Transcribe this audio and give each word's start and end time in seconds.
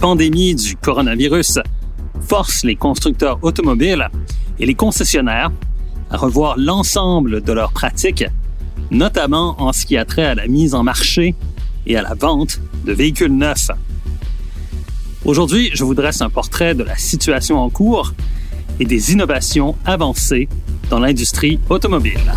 Pandémie 0.00 0.54
du 0.54 0.76
coronavirus 0.76 1.58
force 2.20 2.64
les 2.64 2.76
constructeurs 2.76 3.38
automobiles 3.42 4.08
et 4.58 4.66
les 4.66 4.74
concessionnaires 4.74 5.50
à 6.10 6.16
revoir 6.16 6.56
l'ensemble 6.58 7.42
de 7.42 7.52
leurs 7.52 7.72
pratiques, 7.72 8.24
notamment 8.90 9.60
en 9.60 9.72
ce 9.72 9.86
qui 9.86 9.96
a 9.96 10.04
trait 10.04 10.24
à 10.24 10.34
la 10.34 10.46
mise 10.46 10.74
en 10.74 10.82
marché 10.82 11.34
et 11.86 11.96
à 11.96 12.02
la 12.02 12.14
vente 12.14 12.60
de 12.84 12.92
véhicules 12.92 13.32
neufs. 13.32 13.70
Aujourd'hui, 15.24 15.70
je 15.72 15.82
vous 15.82 15.94
dresse 15.94 16.20
un 16.20 16.30
portrait 16.30 16.74
de 16.74 16.84
la 16.84 16.96
situation 16.96 17.58
en 17.58 17.70
cours 17.70 18.12
et 18.78 18.84
des 18.84 19.12
innovations 19.12 19.76
avancées 19.84 20.48
dans 20.90 21.00
l'industrie 21.00 21.58
automobile. 21.68 22.32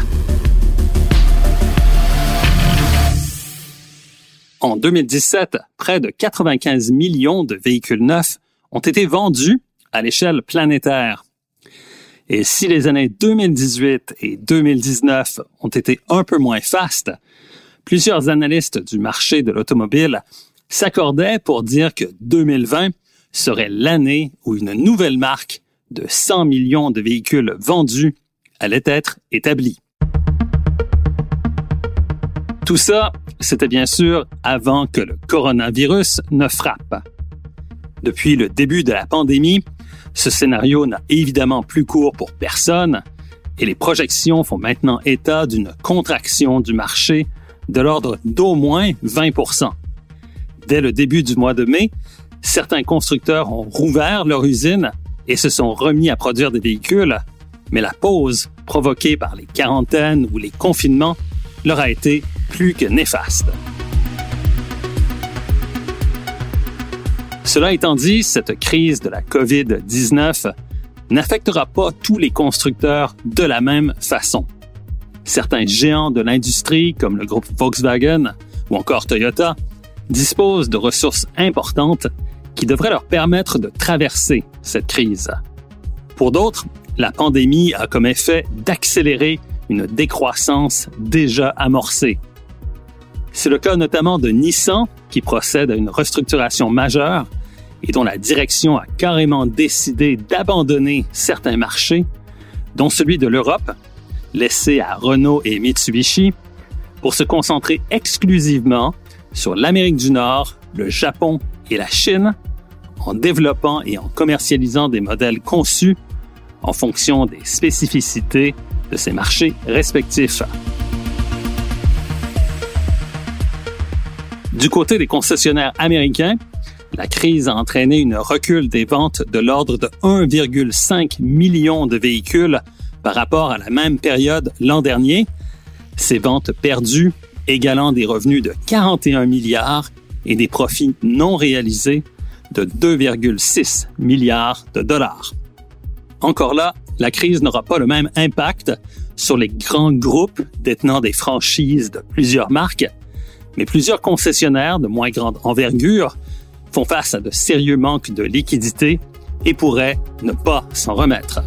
En 4.62 4.76
2017, 4.76 5.58
près 5.78 6.02
de 6.02 6.10
95 6.10 6.92
millions 6.92 7.46
de 7.46 7.56
véhicules 7.56 8.04
neufs 8.04 8.40
ont 8.72 8.80
été 8.80 9.06
vendus 9.06 9.62
à 9.94 10.02
l'échelle 10.02 10.42
planétaire. 10.42 11.24
Et 12.28 12.44
si 12.44 12.68
les 12.68 12.88
années 12.88 13.08
2018 13.08 14.16
et 14.20 14.36
2019 14.36 15.40
ont 15.62 15.70
été 15.70 16.02
un 16.10 16.26
peu 16.26 16.38
moins 16.38 16.60
fastes, 16.60 17.12
plusieurs 17.86 18.28
analystes 18.28 18.80
du 18.80 19.00
marché 19.00 19.44
de 19.44 19.54
l'automobile 19.54 20.24
s'accordaient 20.68 21.40
pour 21.40 21.64
dire 21.64 21.94
que 21.94 22.06
2020 22.20 22.90
serait 23.32 23.70
l'année 23.70 24.34
où 24.44 24.58
une 24.58 24.74
nouvelle 24.74 25.18
marque 25.18 25.62
de 25.90 26.04
100 26.06 26.46
millions 26.46 26.92
de 26.92 27.00
véhicules 27.00 27.56
vendus 27.60 28.14
allait 28.60 28.84
être 28.86 29.20
établie. 29.32 29.80
Tout 32.70 32.78
ça, 32.78 33.12
c'était 33.40 33.68
bien 33.68 33.88
sûr 33.88 34.28
avant 34.44 34.86
que 34.86 35.02
le 35.02 35.18
coronavirus 35.26 36.22
ne 36.30 36.48
frappe. 36.48 37.04
Depuis 38.04 38.36
le 38.36 38.48
début 38.48 38.84
de 38.84 38.92
la 38.92 39.08
pandémie, 39.08 39.64
ce 40.14 40.30
scénario 40.30 40.86
n'a 40.86 41.00
évidemment 41.10 41.64
plus 41.64 41.84
cours 41.84 42.12
pour 42.12 42.32
personne 42.32 43.02
et 43.58 43.66
les 43.66 43.74
projections 43.74 44.44
font 44.44 44.60
maintenant 44.60 45.00
état 45.04 45.48
d'une 45.48 45.74
contraction 45.82 46.62
du 46.62 46.74
marché 46.74 47.26
de 47.70 47.82
l'ordre 47.82 48.20
d'au 48.24 48.54
moins 48.54 48.92
20% 49.04 49.72
Dès 50.68 50.82
le 50.82 50.92
début 50.92 51.24
du 51.24 51.36
mois 51.38 51.56
de 51.56 51.66
mai, 51.66 51.90
certains 52.44 52.84
constructeurs 52.84 53.52
ont 53.52 53.68
rouvert 53.68 54.26
leur 54.26 54.46
usine 54.46 54.92
et 55.28 55.38
se 55.38 55.50
sont 55.50 55.74
remis 55.74 56.12
à 56.12 56.16
produire 56.16 56.52
des 56.52 56.60
véhicules, 56.60 57.18
mais 57.72 57.82
la 57.82 57.94
pause 58.00 58.52
provoquée 58.68 59.18
par 59.18 59.36
les 59.36 59.48
quarantaines 59.48 60.28
ou 60.32 60.38
les 60.38 60.52
confinements 60.52 61.18
leur 61.66 61.80
a 61.80 61.90
été 61.90 62.22
plus 62.50 62.74
que 62.74 62.86
néfaste. 62.86 63.46
Cela 67.44 67.74
étant 67.74 67.96
dit, 67.96 68.22
cette 68.24 68.60
crise 68.60 69.00
de 69.00 69.10
la 69.10 69.22
COVID-19 69.22 70.52
n'affectera 71.10 71.66
pas 71.66 71.92
tous 71.92 72.18
les 72.18 72.30
constructeurs 72.30 73.16
de 73.26 73.44
la 73.44 73.62
même 73.62 73.94
façon. 74.00 74.46
Certains 75.24 75.66
géants 75.66 76.12
de 76.12 76.22
l'industrie, 76.22 76.94
comme 76.94 77.18
le 77.18 77.26
groupe 77.26 77.48
Volkswagen 77.58 78.36
ou 78.70 78.76
encore 78.76 79.06
Toyota, 79.06 79.56
disposent 80.10 80.70
de 80.70 80.78
ressources 80.78 81.26
importantes 81.38 82.08
qui 82.56 82.66
devraient 82.66 82.90
leur 82.90 83.06
permettre 83.06 83.58
de 83.58 83.72
traverser 83.76 84.44
cette 84.62 84.88
crise. 84.88 85.30
Pour 86.16 86.32
d'autres, 86.32 86.66
la 86.98 87.12
pandémie 87.12 87.74
a 87.74 87.88
comme 87.88 88.06
effet 88.06 88.46
d'accélérer 88.66 89.40
une 89.70 89.86
décroissance 89.86 90.90
déjà 91.00 91.50
amorcée. 91.50 92.20
C'est 93.42 93.50
le 93.50 93.58
cas 93.58 93.78
notamment 93.78 94.20
de 94.20 94.28
Nissan, 94.28 94.84
qui 95.10 95.22
procède 95.22 95.72
à 95.72 95.76
une 95.76 95.90
restructuration 95.90 96.70
majeure 96.70 97.26
et 97.82 97.94
dont 97.94 98.04
la 98.04 98.18
direction 98.18 98.78
a 98.78 98.84
carrément 98.98 99.46
décidé 99.46 100.18
d'abandonner 100.18 101.06
certains 101.14 101.56
marchés, 101.56 102.06
dont 102.76 102.90
celui 102.90 103.18
de 103.18 103.28
l'Europe, 103.28 103.72
laissé 104.34 104.82
à 104.82 104.96
Renault 104.96 105.42
et 105.46 105.58
Mitsubishi, 105.60 106.34
pour 107.00 107.14
se 107.14 107.24
concentrer 107.24 107.80
exclusivement 107.92 108.94
sur 109.32 109.56
l'Amérique 109.56 109.96
du 109.96 110.12
Nord, 110.12 110.58
le 110.76 110.90
Japon 110.90 111.40
et 111.72 111.78
la 111.78 111.88
Chine, 111.88 112.36
en 113.00 113.14
développant 113.14 113.82
et 113.84 113.98
en 113.98 114.10
commercialisant 114.10 114.90
des 114.90 115.00
modèles 115.00 115.40
conçus 115.40 115.96
en 116.62 116.74
fonction 116.74 117.26
des 117.26 117.40
spécificités 117.46 118.54
de 118.92 118.98
ces 118.98 119.14
marchés 119.14 119.54
respectifs. 119.66 120.44
Du 124.60 124.70
côté 124.70 124.98
des 124.98 125.08
concessionnaires 125.08 125.72
américains, 125.78 126.36
la 126.98 127.08
crise 127.08 127.48
a 127.48 127.56
entraîné 127.56 128.00
une 128.00 128.18
recul 128.18 128.68
des 128.68 128.84
ventes 128.84 129.24
de 129.32 129.40
l'ordre 129.40 129.78
de 129.78 129.88
1,5 130.04 131.22
million 131.22 131.88
de 131.88 131.98
véhicules 131.98 132.60
par 133.02 133.16
rapport 133.16 133.52
à 133.52 133.58
la 133.58 133.70
même 133.70 134.00
période 134.00 134.52
l'an 134.60 134.82
dernier. 134.82 135.28
Ces 135.96 136.20
ventes 136.20 136.52
perdues 136.52 137.14
égalant 137.48 137.94
des 137.94 138.06
revenus 138.06 138.42
de 138.44 138.54
41 138.66 139.28
milliards 139.28 139.92
et 140.26 140.36
des 140.36 140.50
profits 140.50 140.94
non 141.04 141.38
réalisés 141.38 142.04
de 142.52 142.66
2,6 142.66 143.88
milliards 143.98 144.66
de 144.74 144.82
dollars. 144.82 145.36
Encore 146.20 146.54
là, 146.54 146.74
la 147.00 147.12
crise 147.12 147.42
n'aura 147.42 147.64
pas 147.64 147.78
le 147.78 147.88
même 147.88 148.10
impact 148.18 148.74
sur 149.16 149.38
les 149.38 149.48
grands 149.48 149.94
groupes 149.94 150.42
détenant 150.60 151.00
des 151.00 151.14
franchises 151.14 151.92
de 151.92 152.02
plusieurs 152.12 152.52
marques, 152.52 152.88
mais 153.60 153.66
plusieurs 153.66 154.00
concessionnaires 154.00 154.80
de 154.80 154.88
moins 154.88 155.10
grande 155.10 155.38
envergure 155.44 156.16
font 156.72 156.86
face 156.86 157.14
à 157.14 157.20
de 157.20 157.30
sérieux 157.30 157.76
manques 157.76 158.10
de 158.10 158.24
liquidité 158.24 159.02
et 159.44 159.54
pourraient 159.54 160.00
ne 160.24 160.32
pas 160.32 160.64
s'en 160.72 160.94
remettre. 160.94 161.44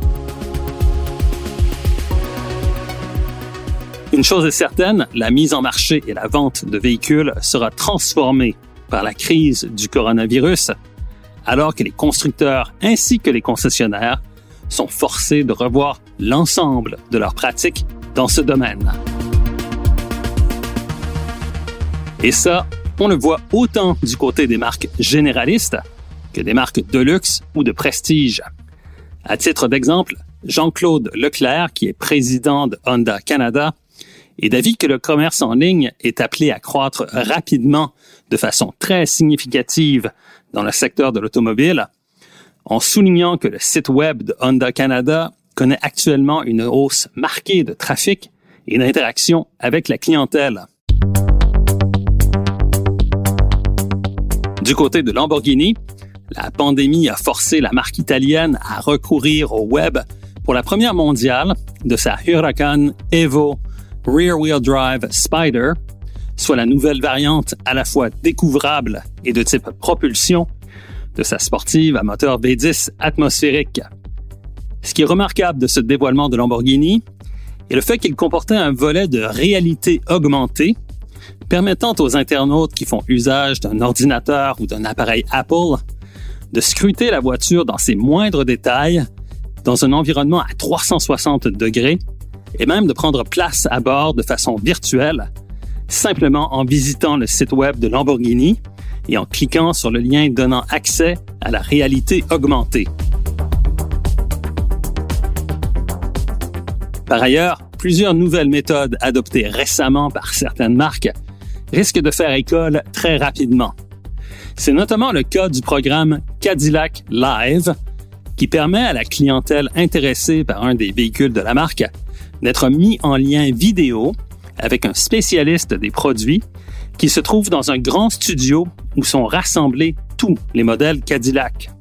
Une 4.12 4.22
chose 4.22 4.44
est 4.44 4.50
certaine, 4.50 5.06
la 5.14 5.30
mise 5.30 5.54
en 5.54 5.62
marché 5.62 6.04
et 6.06 6.12
la 6.12 6.28
vente 6.28 6.66
de 6.66 6.78
véhicules 6.78 7.32
sera 7.40 7.70
transformée 7.70 8.56
par 8.90 9.02
la 9.02 9.14
crise 9.14 9.64
du 9.64 9.88
coronavirus, 9.88 10.70
alors 11.46 11.74
que 11.74 11.82
les 11.82 11.92
constructeurs 11.92 12.74
ainsi 12.82 13.20
que 13.20 13.30
les 13.30 13.40
concessionnaires 13.40 14.20
sont 14.68 14.86
forcés 14.86 15.44
de 15.44 15.52
revoir 15.54 15.98
l'ensemble 16.18 16.98
de 17.10 17.16
leurs 17.16 17.34
pratiques 17.34 17.86
dans 18.14 18.28
ce 18.28 18.42
domaine. 18.42 18.92
Et 22.24 22.30
ça, 22.30 22.68
on 23.00 23.08
le 23.08 23.16
voit 23.16 23.40
autant 23.52 23.96
du 24.00 24.16
côté 24.16 24.46
des 24.46 24.56
marques 24.56 24.88
généralistes 25.00 25.76
que 26.32 26.40
des 26.40 26.54
marques 26.54 26.86
de 26.86 27.00
luxe 27.00 27.40
ou 27.56 27.64
de 27.64 27.72
prestige. 27.72 28.40
À 29.24 29.36
titre 29.36 29.66
d'exemple, 29.66 30.14
Jean-Claude 30.44 31.10
Leclerc, 31.14 31.72
qui 31.74 31.88
est 31.88 31.92
président 31.92 32.68
de 32.68 32.78
Honda 32.86 33.18
Canada, 33.18 33.74
est 34.38 34.50
d'avis 34.50 34.76
que 34.76 34.86
le 34.86 35.00
commerce 35.00 35.42
en 35.42 35.54
ligne 35.54 35.90
est 36.00 36.20
appelé 36.20 36.52
à 36.52 36.60
croître 36.60 37.06
rapidement 37.10 37.92
de 38.30 38.36
façon 38.36 38.72
très 38.78 39.04
significative 39.04 40.12
dans 40.52 40.62
le 40.62 40.70
secteur 40.70 41.12
de 41.12 41.18
l'automobile, 41.18 41.88
en 42.64 42.78
soulignant 42.78 43.36
que 43.36 43.48
le 43.48 43.58
site 43.58 43.88
web 43.88 44.22
de 44.22 44.36
Honda 44.40 44.70
Canada 44.70 45.32
connaît 45.56 45.78
actuellement 45.82 46.44
une 46.44 46.62
hausse 46.62 47.08
marquée 47.16 47.64
de 47.64 47.72
trafic 47.72 48.30
et 48.68 48.78
d'interaction 48.78 49.48
avec 49.58 49.88
la 49.88 49.98
clientèle. 49.98 50.66
Du 54.62 54.76
côté 54.76 55.02
de 55.02 55.10
Lamborghini, 55.10 55.74
la 56.36 56.52
pandémie 56.52 57.08
a 57.08 57.16
forcé 57.16 57.60
la 57.60 57.72
marque 57.72 57.98
italienne 57.98 58.60
à 58.62 58.80
recourir 58.80 59.50
au 59.50 59.66
web 59.66 59.98
pour 60.44 60.54
la 60.54 60.62
première 60.62 60.94
mondiale 60.94 61.54
de 61.84 61.96
sa 61.96 62.16
Huracan 62.24 62.90
Evo 63.10 63.58
Rear 64.06 64.38
Wheel 64.38 64.60
Drive 64.60 65.08
Spider, 65.10 65.72
soit 66.36 66.54
la 66.54 66.64
nouvelle 66.64 67.00
variante 67.00 67.56
à 67.64 67.74
la 67.74 67.84
fois 67.84 68.08
découvrable 68.22 69.02
et 69.24 69.32
de 69.32 69.42
type 69.42 69.68
propulsion 69.80 70.46
de 71.16 71.24
sa 71.24 71.40
sportive 71.40 71.96
à 71.96 72.04
moteur 72.04 72.40
V10 72.40 72.90
atmosphérique. 73.00 73.80
Ce 74.80 74.94
qui 74.94 75.02
est 75.02 75.06
remarquable 75.06 75.58
de 75.58 75.66
ce 75.66 75.80
dévoilement 75.80 76.28
de 76.28 76.36
Lamborghini 76.36 77.02
est 77.68 77.74
le 77.74 77.80
fait 77.80 77.98
qu'il 77.98 78.14
comportait 78.14 78.54
un 78.54 78.70
volet 78.70 79.08
de 79.08 79.22
réalité 79.22 80.00
augmentée 80.08 80.76
permettant 81.48 81.94
aux 81.98 82.16
internautes 82.16 82.72
qui 82.74 82.84
font 82.84 83.02
usage 83.08 83.60
d'un 83.60 83.80
ordinateur 83.80 84.60
ou 84.60 84.66
d'un 84.66 84.84
appareil 84.84 85.24
Apple 85.30 85.76
de 86.52 86.60
scruter 86.60 87.10
la 87.10 87.20
voiture 87.20 87.64
dans 87.64 87.78
ses 87.78 87.94
moindres 87.94 88.44
détails 88.44 89.04
dans 89.64 89.84
un 89.84 89.92
environnement 89.92 90.40
à 90.40 90.54
360 90.56 91.48
degrés 91.48 91.98
et 92.58 92.66
même 92.66 92.86
de 92.86 92.92
prendre 92.92 93.24
place 93.24 93.66
à 93.70 93.80
bord 93.80 94.14
de 94.14 94.22
façon 94.22 94.56
virtuelle 94.56 95.30
simplement 95.88 96.54
en 96.54 96.64
visitant 96.64 97.16
le 97.16 97.26
site 97.26 97.52
web 97.52 97.78
de 97.78 97.88
Lamborghini 97.88 98.60
et 99.08 99.18
en 99.18 99.24
cliquant 99.24 99.72
sur 99.72 99.90
le 99.90 100.00
lien 100.00 100.28
donnant 100.30 100.64
accès 100.70 101.18
à 101.40 101.50
la 101.50 101.60
réalité 101.60 102.24
augmentée. 102.30 102.86
Par 107.06 107.22
ailleurs, 107.22 107.58
plusieurs 107.82 108.14
nouvelles 108.14 108.48
méthodes 108.48 108.96
adoptées 109.00 109.48
récemment 109.48 110.08
par 110.08 110.34
certaines 110.34 110.76
marques 110.76 111.08
risquent 111.72 111.98
de 111.98 112.12
faire 112.12 112.32
école 112.32 112.80
très 112.92 113.16
rapidement. 113.16 113.74
C'est 114.54 114.72
notamment 114.72 115.10
le 115.10 115.24
cas 115.24 115.48
du 115.48 115.62
programme 115.62 116.20
Cadillac 116.38 117.02
Live, 117.10 117.74
qui 118.36 118.46
permet 118.46 118.84
à 118.84 118.92
la 118.92 119.02
clientèle 119.02 119.68
intéressée 119.74 120.44
par 120.44 120.62
un 120.62 120.76
des 120.76 120.92
véhicules 120.92 121.32
de 121.32 121.40
la 121.40 121.54
marque 121.54 121.82
d'être 122.40 122.70
mis 122.70 123.00
en 123.02 123.16
lien 123.16 123.50
vidéo 123.52 124.12
avec 124.58 124.86
un 124.86 124.94
spécialiste 124.94 125.74
des 125.74 125.90
produits 125.90 126.44
qui 126.98 127.08
se 127.08 127.18
trouve 127.18 127.50
dans 127.50 127.72
un 127.72 127.78
grand 127.78 128.10
studio 128.10 128.68
où 128.96 129.02
sont 129.02 129.24
rassemblés 129.24 129.96
tous 130.16 130.38
les 130.54 130.62
modèles 130.62 131.00
Cadillac. 131.00 131.72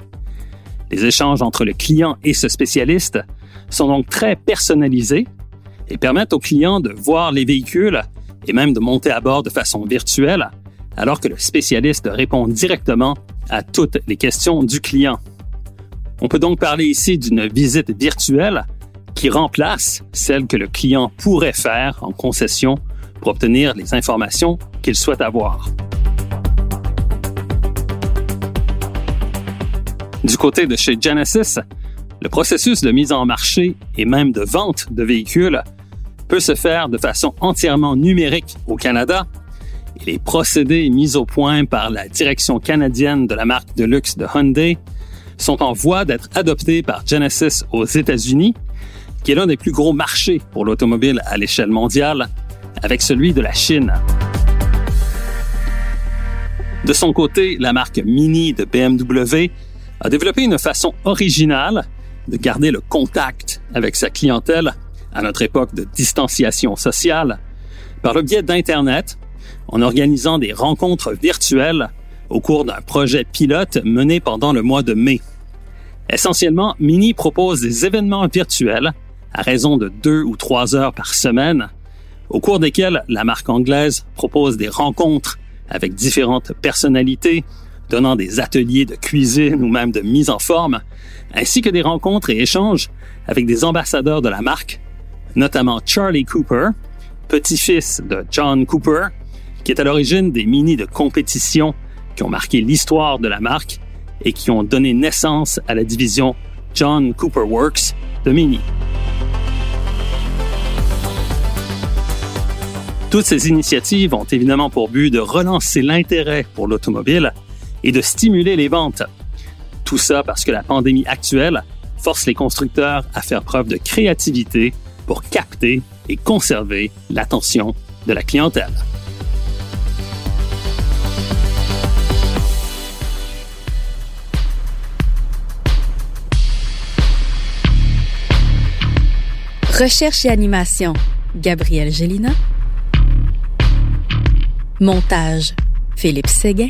Les 0.89 1.05
échanges 1.05 1.43
entre 1.43 1.63
le 1.63 1.73
client 1.73 2.17
et 2.23 2.33
ce 2.33 2.47
spécialiste 2.47 3.19
sont 3.69 3.87
donc 3.87 4.09
très 4.09 4.35
personnalisés 4.35 5.27
et 5.87 5.97
permettent 5.97 6.33
au 6.33 6.39
client 6.39 6.79
de 6.79 6.93
voir 6.93 7.31
les 7.31 7.45
véhicules 7.45 8.01
et 8.47 8.53
même 8.53 8.73
de 8.73 8.79
monter 8.79 9.11
à 9.11 9.19
bord 9.19 9.43
de 9.43 9.49
façon 9.49 9.85
virtuelle, 9.85 10.49
alors 10.97 11.19
que 11.19 11.27
le 11.27 11.37
spécialiste 11.37 12.09
répond 12.11 12.47
directement 12.47 13.15
à 13.49 13.63
toutes 13.63 13.97
les 14.07 14.17
questions 14.17 14.63
du 14.63 14.79
client. 14.81 15.19
On 16.21 16.27
peut 16.27 16.39
donc 16.39 16.59
parler 16.59 16.85
ici 16.85 17.17
d'une 17.17 17.47
visite 17.47 17.91
virtuelle 17.99 18.65
qui 19.15 19.29
remplace 19.29 20.03
celle 20.13 20.47
que 20.47 20.57
le 20.57 20.67
client 20.67 21.11
pourrait 21.17 21.53
faire 21.53 21.99
en 22.01 22.11
concession 22.11 22.75
pour 23.19 23.29
obtenir 23.31 23.75
les 23.75 23.93
informations 23.93 24.57
qu'il 24.81 24.95
souhaite 24.95 25.21
avoir. 25.21 25.67
Du 30.23 30.37
côté 30.37 30.67
de 30.67 30.75
chez 30.75 30.97
Genesis, 30.99 31.59
le 32.21 32.29
processus 32.29 32.81
de 32.81 32.91
mise 32.91 33.11
en 33.11 33.25
marché 33.25 33.75
et 33.97 34.05
même 34.05 34.31
de 34.31 34.41
vente 34.41 34.85
de 34.91 35.03
véhicules 35.03 35.61
peut 36.27 36.39
se 36.39 36.53
faire 36.53 36.87
de 36.87 36.97
façon 36.97 37.33
entièrement 37.41 37.95
numérique 37.95 38.55
au 38.67 38.75
Canada 38.75 39.25
et 39.99 40.11
les 40.11 40.19
procédés 40.19 40.89
mis 40.89 41.15
au 41.15 41.25
point 41.25 41.65
par 41.65 41.89
la 41.89 42.07
direction 42.07 42.59
canadienne 42.59 43.25
de 43.25 43.33
la 43.33 43.45
marque 43.45 43.75
de 43.75 43.85
luxe 43.85 44.17
de 44.17 44.27
Hyundai 44.33 44.77
sont 45.37 45.63
en 45.63 45.73
voie 45.73 46.05
d'être 46.05 46.29
adoptés 46.35 46.83
par 46.83 47.05
Genesis 47.05 47.63
aux 47.71 47.85
États-Unis, 47.85 48.53
qui 49.23 49.31
est 49.31 49.35
l'un 49.35 49.47
des 49.47 49.57
plus 49.57 49.71
gros 49.71 49.91
marchés 49.91 50.39
pour 50.51 50.65
l'automobile 50.65 51.19
à 51.25 51.37
l'échelle 51.37 51.71
mondiale, 51.71 52.29
avec 52.83 53.01
celui 53.01 53.33
de 53.33 53.41
la 53.41 53.51
Chine. 53.51 53.91
De 56.85 56.93
son 56.93 57.13
côté, 57.13 57.57
la 57.59 57.73
marque 57.73 57.99
Mini 58.05 58.53
de 58.53 58.65
BMW 58.65 59.51
a 59.99 60.09
développé 60.09 60.43
une 60.43 60.59
façon 60.59 60.93
originale 61.03 61.85
de 62.27 62.37
garder 62.37 62.71
le 62.71 62.81
contact 62.81 63.61
avec 63.73 63.95
sa 63.95 64.09
clientèle 64.09 64.73
à 65.13 65.21
notre 65.21 65.41
époque 65.41 65.73
de 65.73 65.85
distanciation 65.93 66.75
sociale 66.75 67.39
par 68.01 68.13
le 68.13 68.21
biais 68.21 68.43
d'Internet, 68.43 69.17
en 69.67 69.81
organisant 69.81 70.39
des 70.39 70.53
rencontres 70.53 71.13
virtuelles 71.13 71.89
au 72.29 72.39
cours 72.39 72.65
d'un 72.65 72.81
projet 72.81 73.25
pilote 73.25 73.79
mené 73.83 74.19
pendant 74.19 74.53
le 74.53 74.61
mois 74.61 74.83
de 74.83 74.93
mai. 74.93 75.21
Essentiellement, 76.09 76.75
Mini 76.79 77.13
propose 77.13 77.61
des 77.61 77.85
événements 77.85 78.27
virtuels 78.27 78.93
à 79.33 79.41
raison 79.41 79.77
de 79.77 79.89
deux 79.89 80.23
ou 80.23 80.35
trois 80.35 80.75
heures 80.75 80.93
par 80.93 81.13
semaine, 81.13 81.69
au 82.29 82.39
cours 82.39 82.59
desquels 82.59 83.03
la 83.07 83.23
marque 83.23 83.49
anglaise 83.49 84.05
propose 84.15 84.57
des 84.57 84.69
rencontres 84.69 85.39
avec 85.69 85.95
différentes 85.95 86.53
personnalités, 86.61 87.43
donnant 87.91 88.15
des 88.15 88.39
ateliers 88.39 88.85
de 88.85 88.95
cuisine 88.95 89.61
ou 89.61 89.67
même 89.67 89.91
de 89.91 89.99
mise 89.99 90.29
en 90.29 90.39
forme, 90.39 90.79
ainsi 91.33 91.61
que 91.61 91.69
des 91.69 91.81
rencontres 91.81 92.29
et 92.29 92.39
échanges 92.39 92.89
avec 93.27 93.45
des 93.45 93.65
ambassadeurs 93.65 94.21
de 94.21 94.29
la 94.29 94.41
marque, 94.41 94.79
notamment 95.35 95.81
Charlie 95.85 96.23
Cooper, 96.23 96.69
petit-fils 97.27 98.01
de 98.09 98.25
John 98.31 98.65
Cooper, 98.65 99.07
qui 99.65 99.73
est 99.73 99.79
à 99.79 99.83
l'origine 99.83 100.31
des 100.31 100.45
mini 100.45 100.77
de 100.77 100.85
compétition 100.85 101.75
qui 102.15 102.23
ont 102.23 102.29
marqué 102.29 102.61
l'histoire 102.61 103.19
de 103.19 103.27
la 103.27 103.41
marque 103.41 103.79
et 104.23 104.31
qui 104.31 104.51
ont 104.51 104.63
donné 104.63 104.93
naissance 104.93 105.59
à 105.67 105.75
la 105.75 105.83
division 105.83 106.33
John 106.73 107.13
Cooper 107.13 107.41
Works 107.41 107.93
de 108.23 108.31
Mini. 108.31 108.59
Toutes 113.09 113.25
ces 113.25 113.49
initiatives 113.49 114.13
ont 114.13 114.23
évidemment 114.23 114.69
pour 114.69 114.87
but 114.87 115.09
de 115.09 115.19
relancer 115.19 115.81
l'intérêt 115.81 116.45
pour 116.55 116.67
l'automobile 116.67 117.33
et 117.83 117.91
de 117.91 118.01
stimuler 118.01 118.55
les 118.55 118.67
ventes. 118.67 119.03
Tout 119.83 119.97
ça 119.97 120.23
parce 120.23 120.43
que 120.43 120.51
la 120.51 120.63
pandémie 120.63 121.05
actuelle 121.07 121.63
force 121.97 122.25
les 122.25 122.33
constructeurs 122.33 123.05
à 123.13 123.21
faire 123.21 123.43
preuve 123.43 123.67
de 123.67 123.77
créativité 123.77 124.73
pour 125.05 125.23
capter 125.23 125.81
et 126.09 126.17
conserver 126.17 126.91
l'attention 127.09 127.75
de 128.07 128.13
la 128.13 128.23
clientèle. 128.23 128.73
Recherche 139.79 140.25
et 140.25 140.29
animation, 140.29 140.93
Gabriel 141.35 141.91
Gélina. 141.91 142.29
Montage, 144.79 145.55
Philippe 145.95 146.27
Séguin. 146.27 146.69